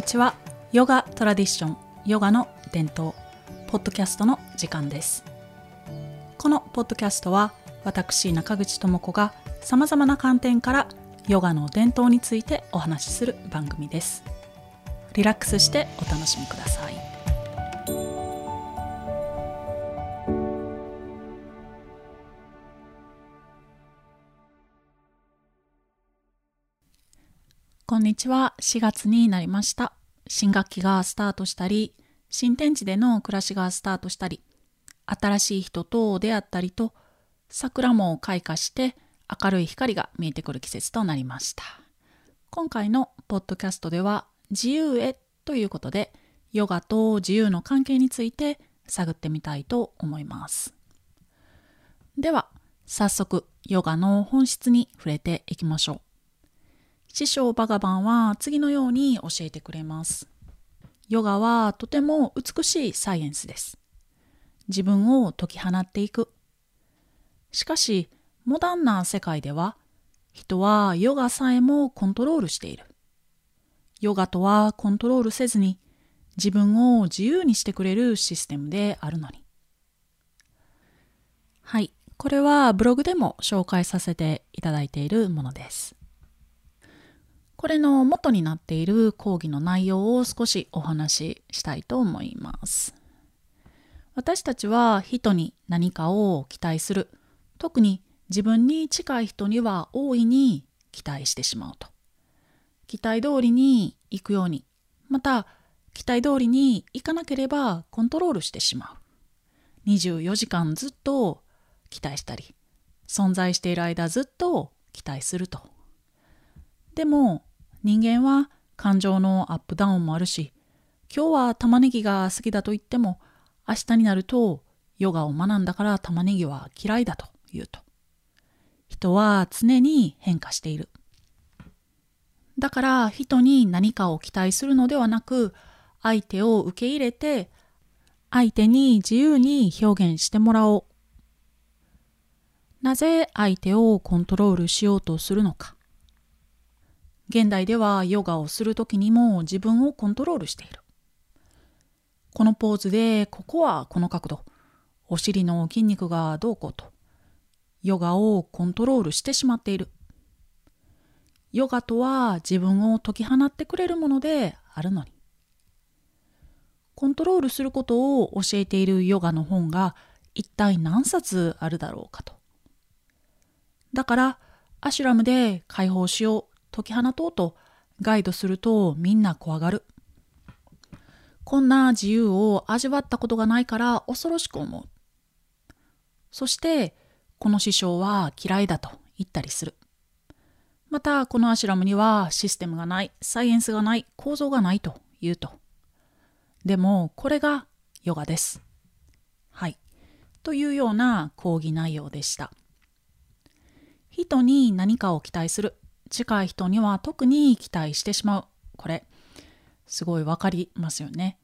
[0.00, 0.34] こんにちは。
[0.72, 1.76] ヨガトラディション
[2.06, 3.12] ヨガの伝統
[3.66, 5.26] ポッドキャストの時間です。
[6.38, 7.52] このポッドキャストは
[7.84, 10.88] 私中口智子がさまざまな観点から
[11.28, 14.24] ヨガの伝統についてお話しする番組です。
[15.12, 16.89] リラックスしてお楽しみください。
[27.90, 28.54] こんにちは。
[28.60, 29.94] 4月になりました。
[30.28, 31.92] 新学期がスタートしたり
[32.28, 34.44] 新天地での暮らしがスタートしたり
[35.06, 36.94] 新しい人と出会ったりと
[37.48, 38.94] 桜も開花して
[39.42, 41.64] 明るい光が見えてくる季節となりました。
[42.50, 46.12] 今回のポッドキャストでは自由へということで
[46.52, 50.74] ヨガと自由の関係について探ってみたいと思います。
[52.16, 52.50] では
[52.86, 56.09] 早速ヨガの本質に触れていきましょう。
[57.12, 60.28] 師匠バガバンは次のように教えてくれます。
[61.08, 63.78] ヨガはとても美しいサイエンスです。
[64.68, 66.32] 自分を解き放っていく。
[67.50, 68.08] しかし、
[68.44, 69.76] モダンな世界では、
[70.32, 72.84] 人はヨガさえもコントロールしている。
[74.00, 75.78] ヨガとはコントロールせずに、
[76.36, 79.44] 自分を自由にしてくれるシステムであるのに。
[81.62, 85.99] はい、これはブログでも紹介させていただいているものです。
[87.60, 92.94] これの元になっている講義の内容を少しお話ししたいと思います。
[94.14, 97.10] 私たちは人に何かを期待する。
[97.58, 101.88] 特に自分に近い人には大いに期待してしまうと。
[102.86, 104.64] 期待通りに行くように、
[105.10, 105.46] また
[105.92, 108.96] 期待通りに行かなければコントロールしてしま
[109.86, 109.90] う。
[109.90, 111.42] 24時間ずっと
[111.90, 112.54] 期待したり、
[113.06, 115.60] 存在している間ずっと期待すると。
[116.94, 117.44] でも
[117.82, 120.52] 人間は感情のアップダウンもあるし、
[121.14, 123.18] 今日は玉ねぎが好きだと言っても、
[123.66, 124.62] 明日になると
[124.98, 127.80] ヨガを学んだから玉ねぎは嫌いだと言うと。
[128.88, 130.88] 人は常に変化している。
[132.58, 135.54] だから人に何かを期待するのではなく、
[136.02, 137.50] 相手を受け入れて、
[138.30, 140.84] 相手に自由に表現してもらおう。
[142.82, 145.76] なぜ相手をコントロールしようとするのか。
[147.30, 150.80] 現代ではヨガをする時にも自分をコントロールしている。
[152.34, 154.44] このポーズでここはこの角度、
[155.06, 156.92] お尻の筋肉がどうこうと、
[157.84, 159.88] ヨガをコントロールしてしまっている。
[161.52, 165.12] ヨガとは自分を解き放ってくれるものであるのに。
[166.96, 169.94] コントロールすることを教えているヨガの本が
[170.34, 172.34] 一体何冊あるだろうかと。
[173.94, 174.38] だから
[174.80, 177.56] アシュラムで解放しよう解き放とうと
[178.00, 179.84] ガイドするとみんな怖がる。
[181.44, 184.84] こんな自由を味わったことがないから恐ろしく思う。
[186.30, 186.94] そして
[187.38, 189.74] この師匠は嫌いだと言ったりする。
[190.90, 195.50] またこのアシュラムにはシステムがない、サイエンスがない、構造がないと言うと。
[196.64, 197.66] でもこれが
[198.02, 198.62] ヨガです。
[199.50, 199.78] はい。
[200.42, 202.50] というような講義内容でした。
[204.10, 205.76] 人に何かを期待する。
[206.10, 208.44] 近い人には特に期待してしまう。
[208.76, 209.06] これ、
[209.86, 211.38] すごいわかりますよね。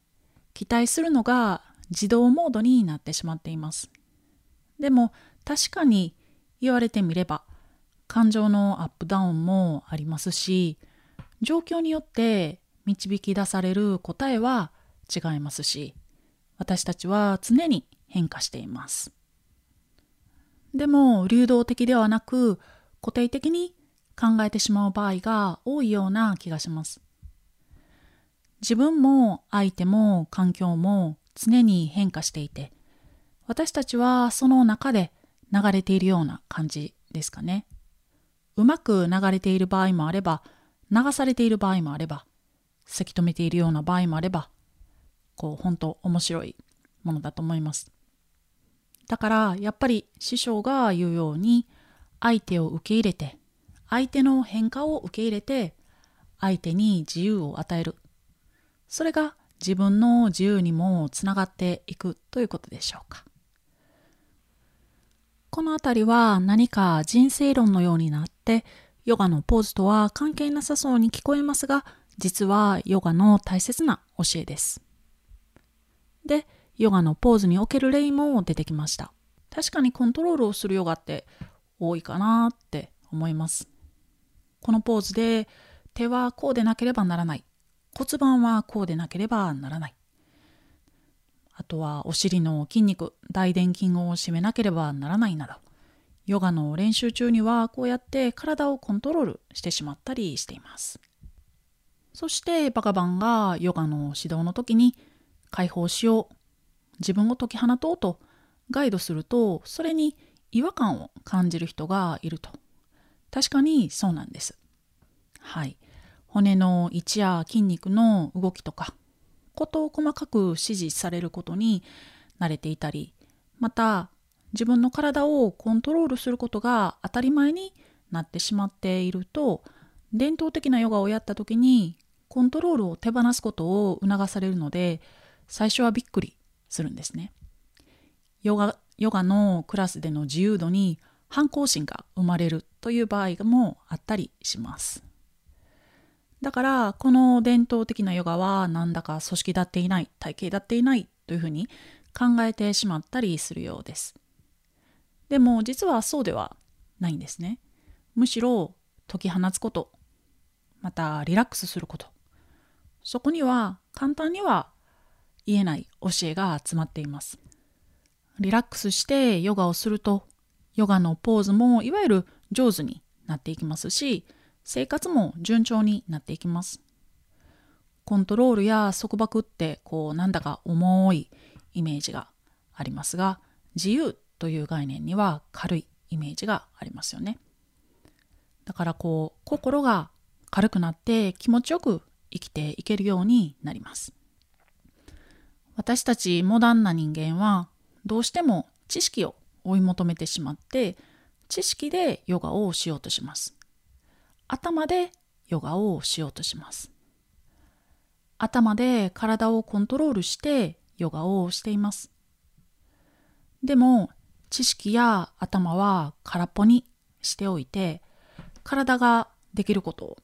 [0.53, 3.91] 期待するのが自動モードになってしまっています。
[4.81, 5.13] でも
[5.45, 6.15] 確かに
[6.61, 7.43] 言われてみれば
[8.09, 10.79] 感情のアップダウンもありますし
[11.43, 14.73] 状況によって導き出される答えは
[15.15, 15.95] 違いますし
[16.59, 19.13] 私たちは常に変化しています。
[20.75, 22.59] でも流動的ではなく
[23.01, 23.75] 固定的に
[24.19, 27.01] 考えてしまう場合が多いような気がします。
[28.63, 32.73] 自分も相手も環境も常に変化していて、
[33.47, 35.13] 私たちはその中で
[35.53, 37.67] 流れているような感じですかね。
[38.57, 40.43] うまく流れている場合もあれば、
[40.91, 42.25] 流されている場合もあれば、
[42.87, 44.49] せき止めているような場合もあれば、
[45.37, 46.57] こう本当面白い
[47.03, 47.93] ものだと思います。
[49.07, 51.67] だからやっぱり師匠が言うように
[52.21, 53.39] 相手を受け入れて
[53.89, 55.75] 相手の変化を受け入れて
[56.41, 57.97] 相手に自由を与える。
[58.89, 63.25] それが自分の自由にもつながっていくということでしょうか。
[65.51, 68.65] この辺りは何か人生論のようになって
[69.07, 71.87] ヨガのポーズとは関係なさそうに聞こえますが
[72.19, 74.83] 実はヨガの大切な教えです。
[76.27, 76.47] で
[76.77, 79.13] ヨガのポーズにおける例も出てきました。
[79.49, 81.27] 確かにコントロールをするヨガって
[81.79, 83.76] 多いかなって思います。
[84.61, 85.49] このポーズで
[85.95, 87.45] 手はこうでなければならない。
[87.97, 89.95] 骨盤はこうでなければならない。
[91.55, 95.55] あとはお尻の筋肉大臀筋を締めなければならないなど。
[96.27, 101.01] ヨガの練習中にはこうやって体をコントロールしてしまったりしています。
[102.13, 104.97] そしてバカバンがヨガの指導の時に
[105.51, 106.35] 解放しよう。
[106.99, 108.19] 自分を解き放とうと
[108.71, 110.17] ガイドするとそれに
[110.51, 112.51] 違和感を感じる人がいると。
[113.37, 114.59] 確かにそうなんです
[115.41, 115.77] はい
[116.27, 118.95] 骨の位置や筋肉の動きとか
[119.55, 121.83] ことを細かく指示されることに
[122.41, 123.13] 慣れていたり
[123.59, 124.09] また
[124.55, 127.75] 自分の体をコントロールすることが当たり前に
[128.11, 129.63] なってしまっていると
[130.15, 131.99] 伝統的なヨガをやった時に
[132.29, 135.03] コントロールを手放すことを促されるので
[135.47, 136.39] 最初はびっくり
[136.71, 137.35] するんですね。
[138.43, 140.99] ヨガヨガのクラスでの自由度に
[141.37, 145.05] 反抗心が生まれるという場合もあったりします。
[146.41, 151.69] だからこの伝統的なヨガはなんだか組織だっていない体系だっていないというふうに
[152.19, 154.15] 考えてしまったりするようです。
[155.29, 156.57] でも実はそうでは
[157.01, 157.59] ないんですね。
[158.15, 158.75] むしろ
[159.07, 159.93] 解き放つこと
[160.81, 162.07] またリラックスすること
[163.03, 164.71] そこには簡単には
[165.45, 167.39] 言えない教えが集まっています。
[168.41, 170.27] リラックスしてヨガをすると
[170.77, 174.25] ヨガのポーズもいわゆる上手になっていきますし
[174.63, 176.81] 生活も順調になっていきます。
[178.05, 181.29] コントロールや束縛ってこうなんだか重い
[181.75, 182.29] イメージが
[182.73, 183.41] ありますが
[183.75, 187.39] 自由という概念には軽いイメージがありますよね。
[188.65, 190.11] だからこう心が
[190.51, 194.13] 軽くなって気持ちよく生きていけるようになります。
[195.77, 197.69] 私たちモダンな人間は
[198.05, 199.35] どうしても知識を
[199.67, 200.97] 追い求めてしまって
[201.49, 203.55] 知識でヨガをしようとします。
[204.49, 205.11] 頭で
[205.49, 206.91] ヨガをしようとします。
[208.39, 212.11] 頭で体をコントロールしてヨガをしています。
[213.63, 214.11] でも
[214.51, 216.85] 知識や頭は空っぽに
[217.23, 218.03] しておいて
[218.63, 220.17] 体ができることを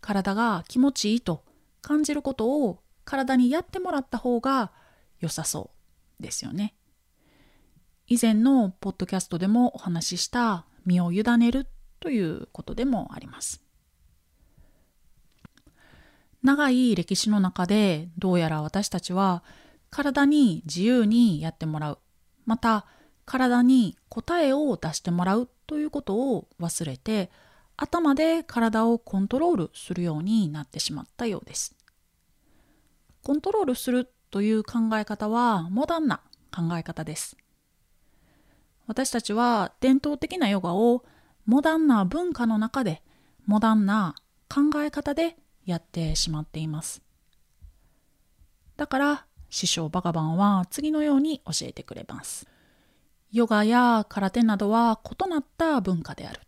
[0.00, 1.44] 体が気持ちいいと
[1.82, 4.72] 感じることを体にやってもらった方が
[5.20, 5.70] 良さそ
[6.18, 6.74] うですよね。
[8.06, 11.66] 以前のポッドキャストでもお話しした身を委ねる
[12.00, 13.62] ということでもあります。
[16.42, 19.42] 長い歴史の中でどうやら私たちは
[19.88, 21.98] 体に自由にやってもらう
[22.44, 22.84] また
[23.24, 27.30] 体に答えを出してもらうということを忘れて
[27.78, 31.74] 頭で体をコントロールするようになってしまったようです。
[33.22, 36.20] コントロールするという考え方はモダンな
[36.54, 37.38] 考え方です。
[38.86, 41.04] 私たちは伝統的なヨガを
[41.46, 43.02] モダンな文化の中で
[43.46, 44.14] モダンな
[44.48, 47.02] 考え方でやってしまっています。
[48.76, 52.46] だから師匠バガバンは次のように教えてくれます。
[53.30, 56.40] ヨガや空手などは異なった文化である。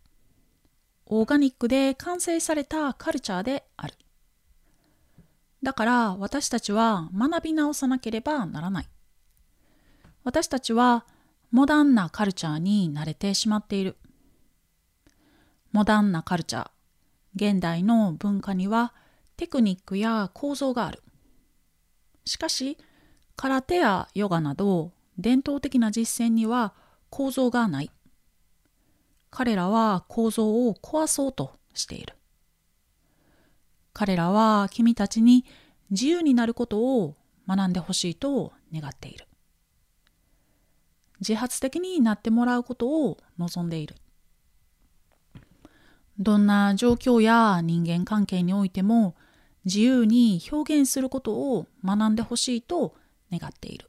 [1.05, 3.93] オーガニックで完成されたカルチャーである。
[5.63, 8.89] だから私たちは学び直さなければならない。
[10.23, 11.05] 私たちは
[11.49, 13.95] モダンなカルチャーに慣れてしまっている。
[15.71, 16.69] モダンなカルチャー、
[17.35, 18.93] 現代の文化には
[19.37, 21.03] テクニックや構造がある。
[22.25, 22.77] しかし、
[23.37, 26.73] 空手やヨガなど伝統的な実践には
[27.09, 27.91] 構造がない。
[29.29, 32.15] 彼らは構造を壊そうとしている。
[33.93, 35.45] 彼らは君たちに
[35.91, 37.15] 自由になることを
[37.47, 39.26] 学んでほしいと願っている。
[41.19, 43.95] 自発的になってもらうことを望んでいる。
[46.19, 49.15] どんな状況や人間関係においても
[49.65, 52.95] 自由に表現することを学んでほしいと
[53.31, 53.87] 願っている。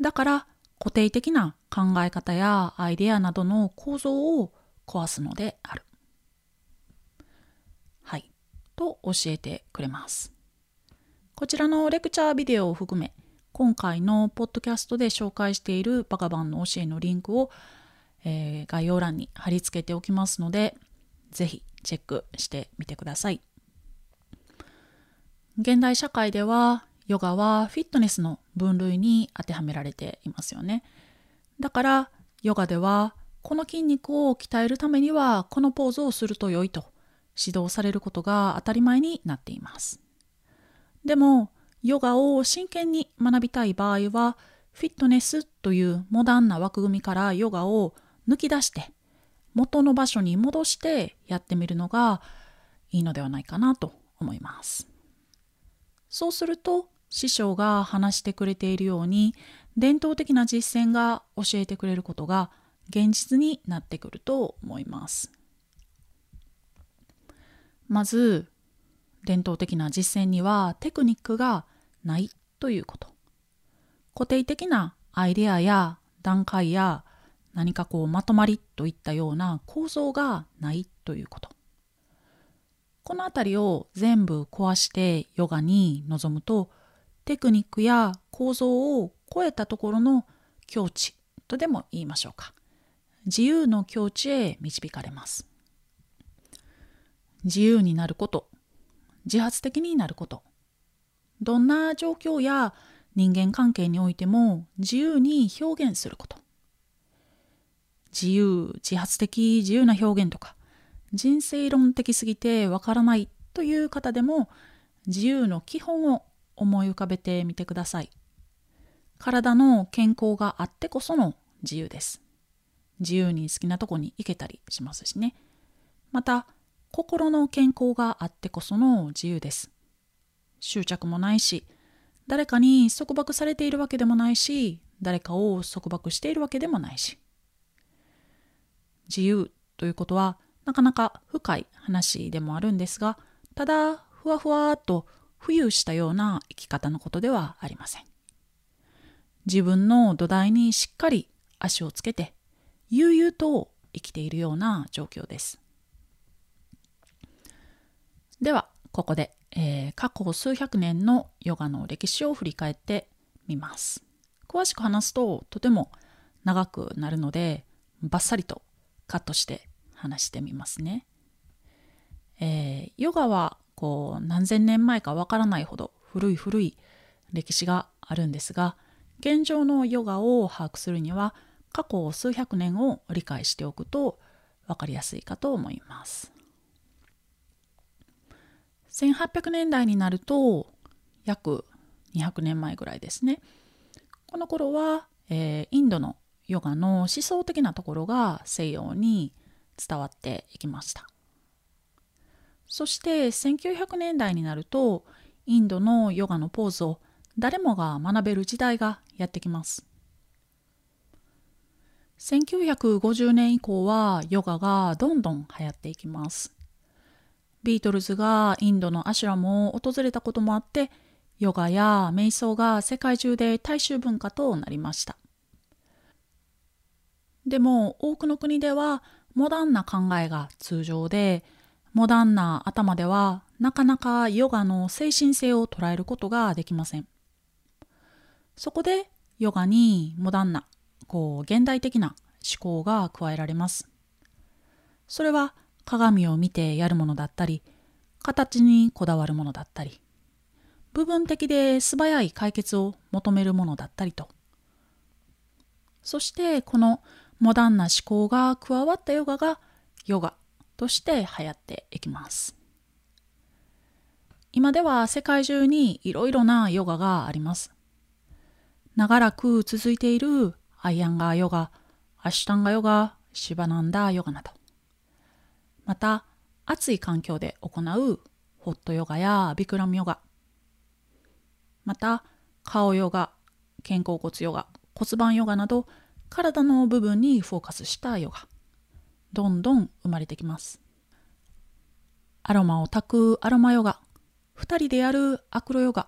[0.00, 0.46] だから
[0.78, 4.52] 固定的な考え方やアイデアなどの構造を
[4.86, 5.82] 壊すのである。
[8.02, 8.30] はい
[8.76, 10.32] と教えてくれます。
[11.34, 13.14] こちらのレクチャービデオを含め
[13.60, 17.50] 今回のポッドキャストで紹介しているバカバンの教えのリンクを、
[18.24, 20.74] えー、概要欄に貼り付けておきますので
[21.30, 23.42] ぜひチェックしてみてください。
[25.60, 30.82] 現代社会ではヨガはフィットネスの分類に当てはめられていますよね。
[31.60, 32.10] だから
[32.42, 36.86] ヨガではこの筋肉を鍛えるためにはこのポーズをすると良いと
[37.36, 40.00] 指導されることが当たり前になっています。
[41.04, 41.50] でも、
[41.82, 44.36] ヨガを真剣に学びたい場合は、
[44.72, 47.94] フィットネスというモダンな枠組みからヨガを
[48.28, 48.92] 抜き出して、
[49.54, 52.22] 元の場所に戻してやってみるのが
[52.90, 54.88] いいのではないかなと思います。
[56.08, 59.34] そうすると師匠が話してくれているように
[59.76, 62.50] 伝統的な実践が教えてくれることが
[62.88, 65.32] 現実になってくると思います。
[67.88, 68.48] まず
[69.24, 71.64] 伝統的な実践にはテクニックが
[72.04, 73.08] ないということ。
[74.14, 77.04] 固定的なアイデアや段階や
[77.54, 81.50] 何かこうまとまりといったような構造がないということ。
[83.02, 86.70] この辺りを全部壊してヨガに臨むと
[87.24, 90.26] テクニックや構造を超えたところの
[90.66, 91.16] 境地
[91.48, 92.52] とでも言いましょうか。
[93.26, 95.46] 自由の境地へ導かれます。
[97.44, 98.49] 自由になること。
[99.32, 100.42] 自発的になること。
[101.40, 102.74] どんな状況や
[103.14, 106.36] 人間関係においても自由に表現すること。
[108.12, 110.56] 自由自発的自由な表現とか
[111.12, 114.48] 人生論的すぎてわからないという方でも
[115.06, 116.24] 自由の基本を
[116.56, 118.10] 思い浮かべてみてください。
[119.18, 122.20] 体の健康があってこその自由です。
[122.98, 125.34] 自由に好きなとこに行けたりしますしね。
[126.10, 126.46] また
[126.92, 129.70] 心の健康があってこその自由です。
[130.60, 131.64] 執着もないし
[132.26, 137.18] 誰かに束縛されているわけでもないし誰かを束縛しているわけでもないし。
[139.08, 143.18] 自由ということはなかなか深い話でもあるんですが
[143.54, 145.06] ただふわふわっと
[145.40, 148.04] 浮遊したような生き方のことではありません。
[149.46, 151.28] 自分の土台にしっかり
[151.58, 152.34] 足をつけて
[152.90, 155.58] 悠々と生きているような状況です。
[158.40, 163.08] ではここで、えー、過去数百年のヨガの歴史を振り返って
[163.46, 164.02] みます。
[164.48, 165.92] 詳しく話すととても
[166.44, 167.64] 長くなるので
[168.02, 168.62] バッサリと
[169.06, 171.06] カットして話してみますね、
[172.40, 176.76] えー、ヨガはこう何千年前かわからないほど古い古い
[177.32, 178.76] 歴史があるんですが
[179.20, 181.34] 現状のヨガを把握するには
[181.72, 184.18] 過去数百年を理解しておくと
[184.66, 186.32] 分かりやすいかと思います。
[189.00, 190.66] 1800年代になると
[191.24, 191.64] 約
[192.14, 193.40] 200年前ぐらいですね。
[194.26, 196.16] この頃は、えー、インドの
[196.46, 199.32] ヨガの思想的なところが西洋に
[199.76, 201.06] 伝わっていきました。
[202.66, 205.04] そして1900年代になると
[205.46, 207.00] インドのヨガのポーズを
[207.38, 209.86] 誰もが学べる時代がやってきます。
[212.18, 216.59] 1950年以降はヨガがどんどん流行っていきます。
[217.62, 220.90] ビートルズがインドのアシュラムを訪れたこともあって
[221.38, 225.16] ヨガや瞑想が世界中で大衆文化となりました。
[227.46, 229.02] でも多くの国では
[229.34, 231.42] モダンな考えが通常で
[231.92, 237.06] モダンな頭ではなかなかヨガの精神性を捉えることができません。
[238.56, 240.66] そこでヨガにモダンな
[241.06, 243.88] こう現代的な思考が加えられます。
[245.08, 247.62] それは鏡を見てやるものだったり
[248.22, 250.00] 形にこだわるものだったり
[250.92, 254.28] 部分的で素早い解決を求めるものだったりと。
[256.02, 257.00] そしてこの
[257.38, 259.60] モダンな思考が加わったヨガが
[260.06, 260.34] ヨガ
[260.76, 262.56] として流行っていきます。
[264.52, 267.72] 今では世界中にいろいろなヨガがあります。
[268.96, 271.70] 長らく続いているアイアンガーヨガ
[272.18, 274.50] アシュタンガヨガシバナンダヨガなど。
[275.90, 276.24] また
[276.66, 278.20] 暑い環境で行う
[278.60, 280.20] ホットヨガやビクラムヨガ。
[281.84, 282.22] また
[282.62, 283.32] 顔ヨガ
[283.82, 285.88] 肩甲骨ヨガ骨盤ヨガなど
[286.28, 288.46] 体の部分にフォーカスしたヨガ。
[289.32, 290.80] どんどん生まれてきます。
[292.44, 293.98] アロマを炊くアロマヨガ。
[294.60, 296.06] 2人でやるアクロヨガ。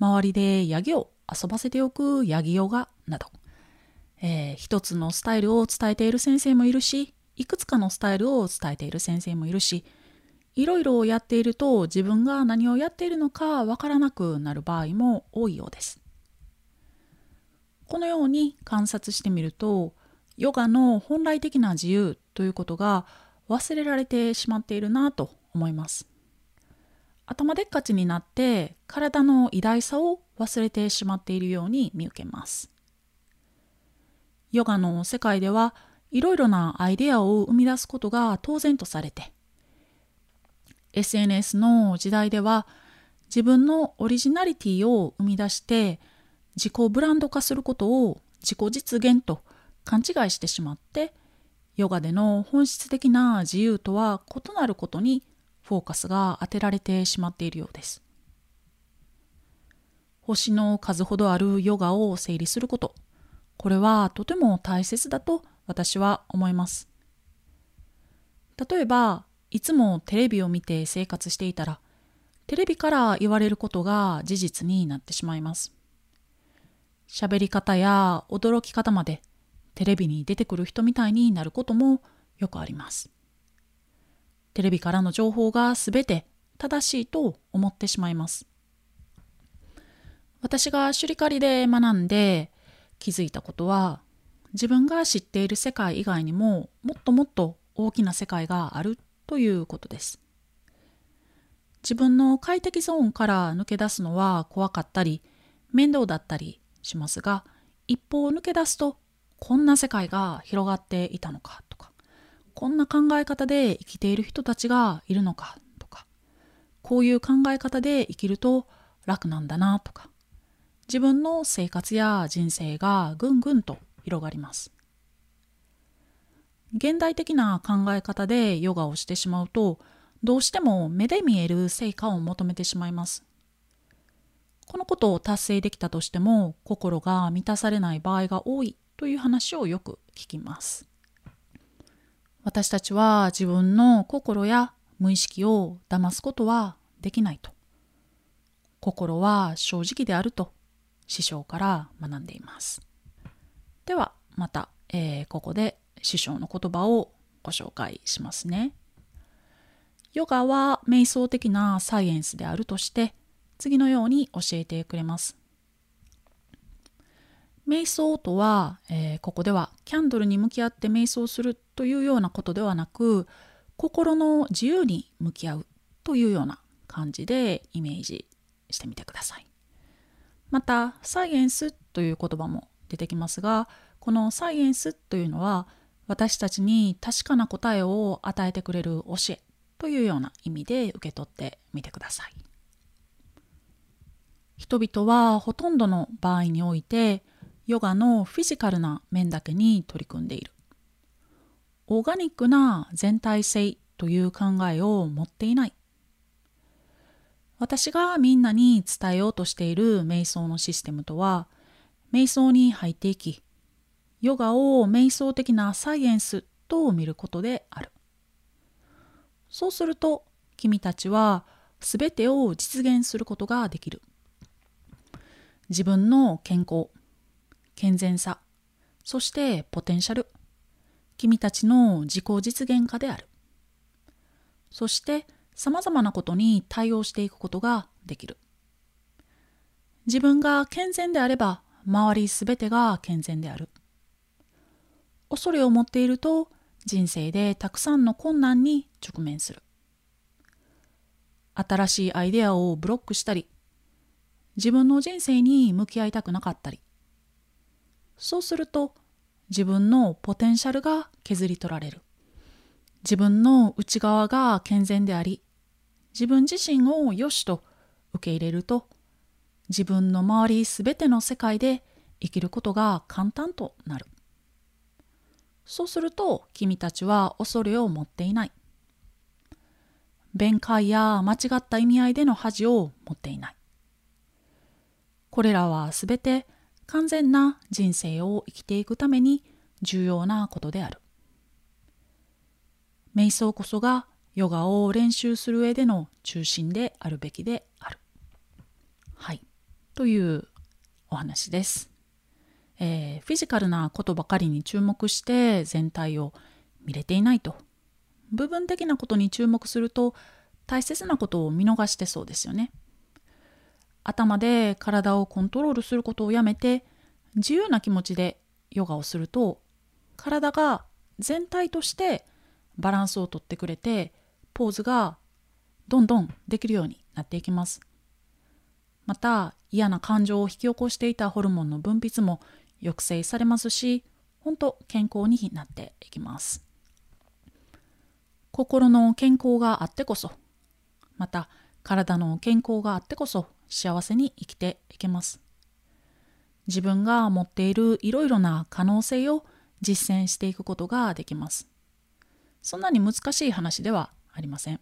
[0.00, 3.26] 周りでヤギを遊ばせておくヤギヨガなど、
[4.22, 9.84] えー、一つのスタイルを伝えている先生もいるしいくつかのスタイルを伝えている先生もいるし
[10.54, 16.00] いろいろやっていると自分が何をやっているのかわからなくなる場合も多いようです。
[17.86, 19.92] このように観察してみると
[20.36, 23.06] ヨガの本来的な自由ということが
[23.48, 26.08] 忘れられてしまっているなと思います。
[27.26, 32.70] 頭でっかちになって体の偉大さを忘れてしまっているように見受けます。
[34.52, 35.74] ヨガの世界では
[36.10, 39.32] いろいろなアイデアを生み出すことが当然とされて
[40.92, 42.66] SNS の時代では
[43.26, 46.00] 自分のオリジナリティを生み出して
[46.56, 49.42] 自己ブランド化することを自己実現と
[49.84, 51.12] 勘違いしてしまって
[51.76, 55.22] ヨガでの本質的な自由とは異なることに
[55.62, 58.02] フォーカスが当てられてしまっているようです。
[60.22, 62.94] 星の数ほどあるヨガを整理すること、
[63.56, 66.88] これはとても大切だと私は思います。
[68.70, 71.80] 例えば、いつもテレビを見て生活していたら、
[72.46, 75.72] テレビから言われることが事実になってしまいます。
[77.08, 79.22] 喋り方や驚き方まで
[79.74, 82.02] テレビに出てくる人みたいになることも
[82.38, 83.10] よくあります。
[84.54, 86.26] テレビからの情報が全て
[86.58, 88.46] 正しいと思ってしまいます。
[90.40, 92.50] 私がシュリカリで学んで
[92.98, 94.00] 気づいたことは
[94.52, 100.20] 自分が知っている世界以外にももっともっと大きな世界があるということです。
[101.86, 105.22] 自分の快適ゾーンから抜け出すのは怖かったり
[105.72, 107.44] 面倒だったりしますが
[107.86, 108.98] 一歩抜け出すと
[109.38, 111.92] こんな世界が広がっていたのかとか
[112.54, 116.06] こんな考え方で生きている人たちがいるのかとか
[116.82, 118.66] こういう考え方で生きると
[119.04, 120.10] 楽なんだなとか
[120.88, 124.72] 自分の生活や人生がぐんぐんと広がります。
[126.76, 129.80] 現代的な考え方でヨガをしてしまうと
[130.22, 133.24] どうしても目で見える成果を求めてしまいます。
[134.68, 140.88] このことを達成できたとしても心が満たされない場合が多いという話をよく聞きます。
[142.44, 147.50] 私たちは自分の心や無意識を騙すことはできないと。
[148.78, 150.52] 心は正直であると
[151.08, 152.85] 師匠から学んでいます。
[153.86, 157.12] ではまた、えー、ここで師匠の言葉を
[157.42, 158.72] ご紹介しますね
[160.12, 163.14] ヨガは瞑想的なサイエンスであるとして
[163.58, 165.36] 次のように教えてくれます
[167.68, 173.26] 瞑想とは、えー、ここではキャンドルに向き合って瞑想するというようなことではなく
[173.76, 175.66] 心の自由に向き合う
[176.04, 178.26] というような感じでイメージ
[178.70, 179.46] してみてください。
[180.50, 183.68] またサイエンスという言葉も出てきますが
[184.00, 185.66] このサイエンスというのは
[186.06, 189.40] 私たちに確かな答えを与えてくれる教え
[189.78, 192.32] というような意味で受け取ってみてください。
[194.56, 197.22] 人々はほとんどの場合において
[197.66, 200.52] ヨガのフィジカルな面だけに取り組んでいる。
[201.88, 205.72] オーガニックな全体性という考えを持っていない。
[207.58, 211.48] 私がみんなに伝えようとしている瞑想のシステムとは、
[212.12, 213.42] 瞑想に入っていき、
[214.20, 217.92] ヨガを瞑想的なサイエンスと見ることである。
[219.48, 220.24] そうすると、
[220.56, 221.44] 君たちは
[221.80, 224.02] 全てを実現することができる。
[225.68, 226.88] 自分の健康、
[227.74, 228.38] 健全さ、
[229.04, 230.26] そしてポテンシャル、
[231.16, 233.28] 君たちの自己実現化である。
[234.70, 238.36] そして様々なことに対応していくことができる。
[240.06, 243.68] 自分が健全であれば、周りすべてが健全である。
[245.30, 246.50] 恐れを持っていると、
[246.84, 249.62] 人生でたくさんの困難に直面する。
[251.54, 253.48] 新しいアイデアをブロックしたり、
[254.56, 256.80] 自分の人生に向き合いたくなかったり、
[258.18, 258.94] そうすると
[259.48, 262.02] 自分のポテンシャルが削り取られる。
[263.04, 265.42] 自分の内側が健全であり、
[266.12, 267.62] 自分自身を良しと
[268.12, 268.88] 受け入れると、
[269.68, 271.82] 自分の周りすべての世界で
[272.20, 274.06] 生きることが簡単となる。
[275.64, 278.52] そうすると君たちは恐れを持っていない。
[280.34, 283.56] 弁解や間違った意味合いでの恥を持っていない。
[285.30, 286.46] これらはすべて
[286.86, 289.42] 完全な人生を生きていくために
[289.82, 291.00] 重要なことである。
[293.14, 297.98] 瞑想こそがヨガを練習する上での中心であるべきである。
[299.96, 300.44] という
[301.08, 301.90] お話です。
[302.78, 306.34] えー、フィジカルなことばかりに注目して全体を
[306.84, 307.56] 見れていないと。
[308.30, 310.14] 部分的なことに注目すると
[310.66, 312.72] 大切なことを見逃してそうですよね。
[314.04, 316.84] 頭で体をコントロールすることをやめて
[317.34, 318.38] 自由な気持ちで
[318.70, 319.62] ヨガをすると
[320.16, 320.84] 体が
[321.18, 322.26] 全体として
[322.76, 324.12] バランスをとってくれて
[324.52, 325.16] ポーズが
[325.88, 327.80] どんどんできるようになっていきます
[329.06, 332.40] また嫌な感情を引き起こしていたホルモンの分泌も
[332.80, 334.04] 抑制されますし
[334.40, 336.62] 本当健康になっていきます
[338.50, 340.32] 心の健康があってこそ
[341.16, 341.48] また
[341.82, 345.40] 体の健康があってこそ幸せに生きていけます。
[346.66, 349.44] 自分が持っているいろいろな可能性を
[349.82, 351.68] 実践していくことができます。
[352.60, 354.80] そんなに難しい話ではありません。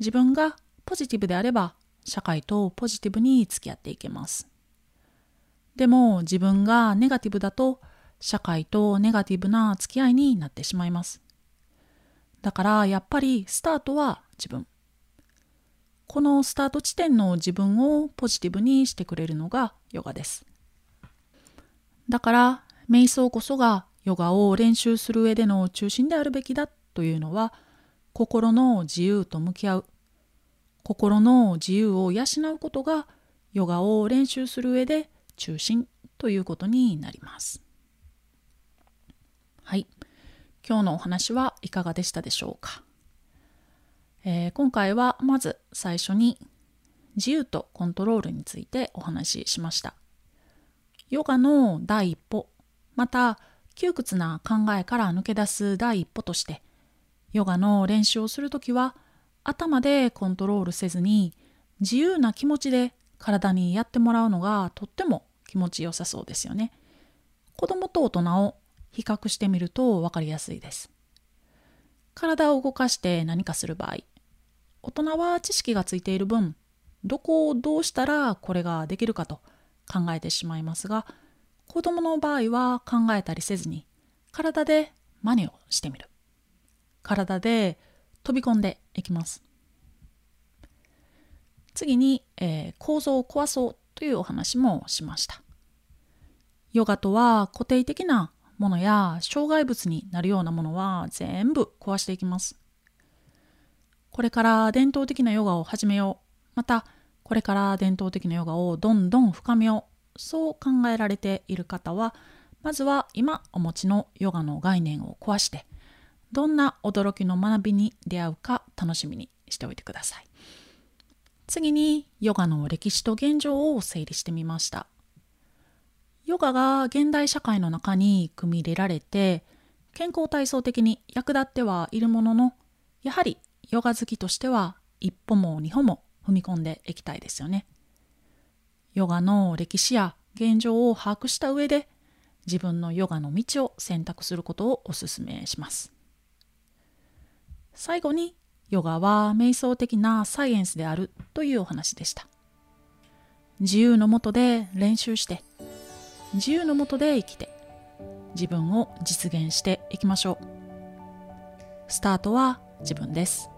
[0.00, 4.48] 自分がポジティブであれば社会とポジティブに付き合っていけます。
[5.76, 7.80] でも自分がネガティブだと
[8.20, 11.20] 社会とネガティブな付き合いになってしまいます。
[12.40, 14.66] だからやっぱりスタートは自分。
[16.06, 20.44] このスタート地点の自分をポジティブにしてくれるのがヨガです。
[22.08, 27.54] だから瞑想こそがヨガを練習する上での中心であるべきだというのは
[28.12, 29.84] 心の自由と向き合う
[30.82, 33.06] 心の自由を養うことが
[33.52, 35.86] ヨガを練習する上で中心
[36.18, 37.62] ということになります。
[39.62, 39.86] はい。
[40.66, 42.82] 今日のお話はいかがでしたでしょうか、
[44.24, 46.38] えー、今回はまず最初に
[47.16, 49.94] 自由とコントロールについてお話ししました。
[51.10, 52.48] ヨガの第一歩、
[52.94, 53.38] また
[53.74, 56.62] 窮屈な考えから抜け出す第一歩として、
[57.32, 58.94] ヨガの練習をするときは
[59.44, 61.34] 頭でコントロールせずに
[61.80, 66.72] 自由な気持ちで体にやってもらうのがとっても気持ちよさそうですよね。
[67.56, 68.56] 子供と大人を
[68.90, 70.90] 比較してみると分かりやすいです。
[72.14, 73.98] 体を動かして何かする場合、
[74.82, 76.56] 大人は知識がついている分、
[77.04, 79.40] どこをどうしたらこれができるかと
[79.90, 81.06] 考えてしまいますが、
[81.68, 83.86] 子供の場合は考えたりせずに、
[84.30, 86.08] 体で真似をしてみる。
[87.02, 87.78] 体で
[88.22, 89.42] 飛び込んでいきます。
[91.74, 95.42] 次に、えー、構造を壊そうというお話もしました。
[96.72, 102.58] ヨガとは固定的なものや障害物になるようなものは全部壊していきます。
[104.10, 106.50] これから伝統的なヨガを始めよう。
[106.54, 106.84] また、
[107.22, 110.18] これから伝統的なヨガをどんどん深めよう。
[110.18, 112.14] そう考えられている方は、
[112.62, 115.66] まずは今お持ちのヨガの概念を壊して、
[116.32, 120.26] どんな驚きの学びに出会うか楽しみにしておいてください。
[121.46, 124.86] 次にヨガの歴史と現状を整理してみました。
[126.24, 129.44] ヨガが現代社会の中に組み入れられて
[129.92, 132.54] 健康体操的に役立ってはいるものの
[133.02, 137.66] やはりヨガ好きとしては一歩も二歩も踏み込んでいきたいですよね。
[138.94, 141.88] ヨガの歴史や現状を把握した上で
[142.46, 145.92] 自分のヨガの道を選択することをお勧めします。
[147.74, 148.34] 最後に
[148.70, 152.26] ヨガは瞑想的なサイエンスであるというお話でした。
[153.60, 155.44] 自由のもとで練習して
[156.34, 157.48] 自由のもとで生きて
[158.34, 160.44] 自分を実現していきましょう。
[161.88, 163.51] スタートは自分です。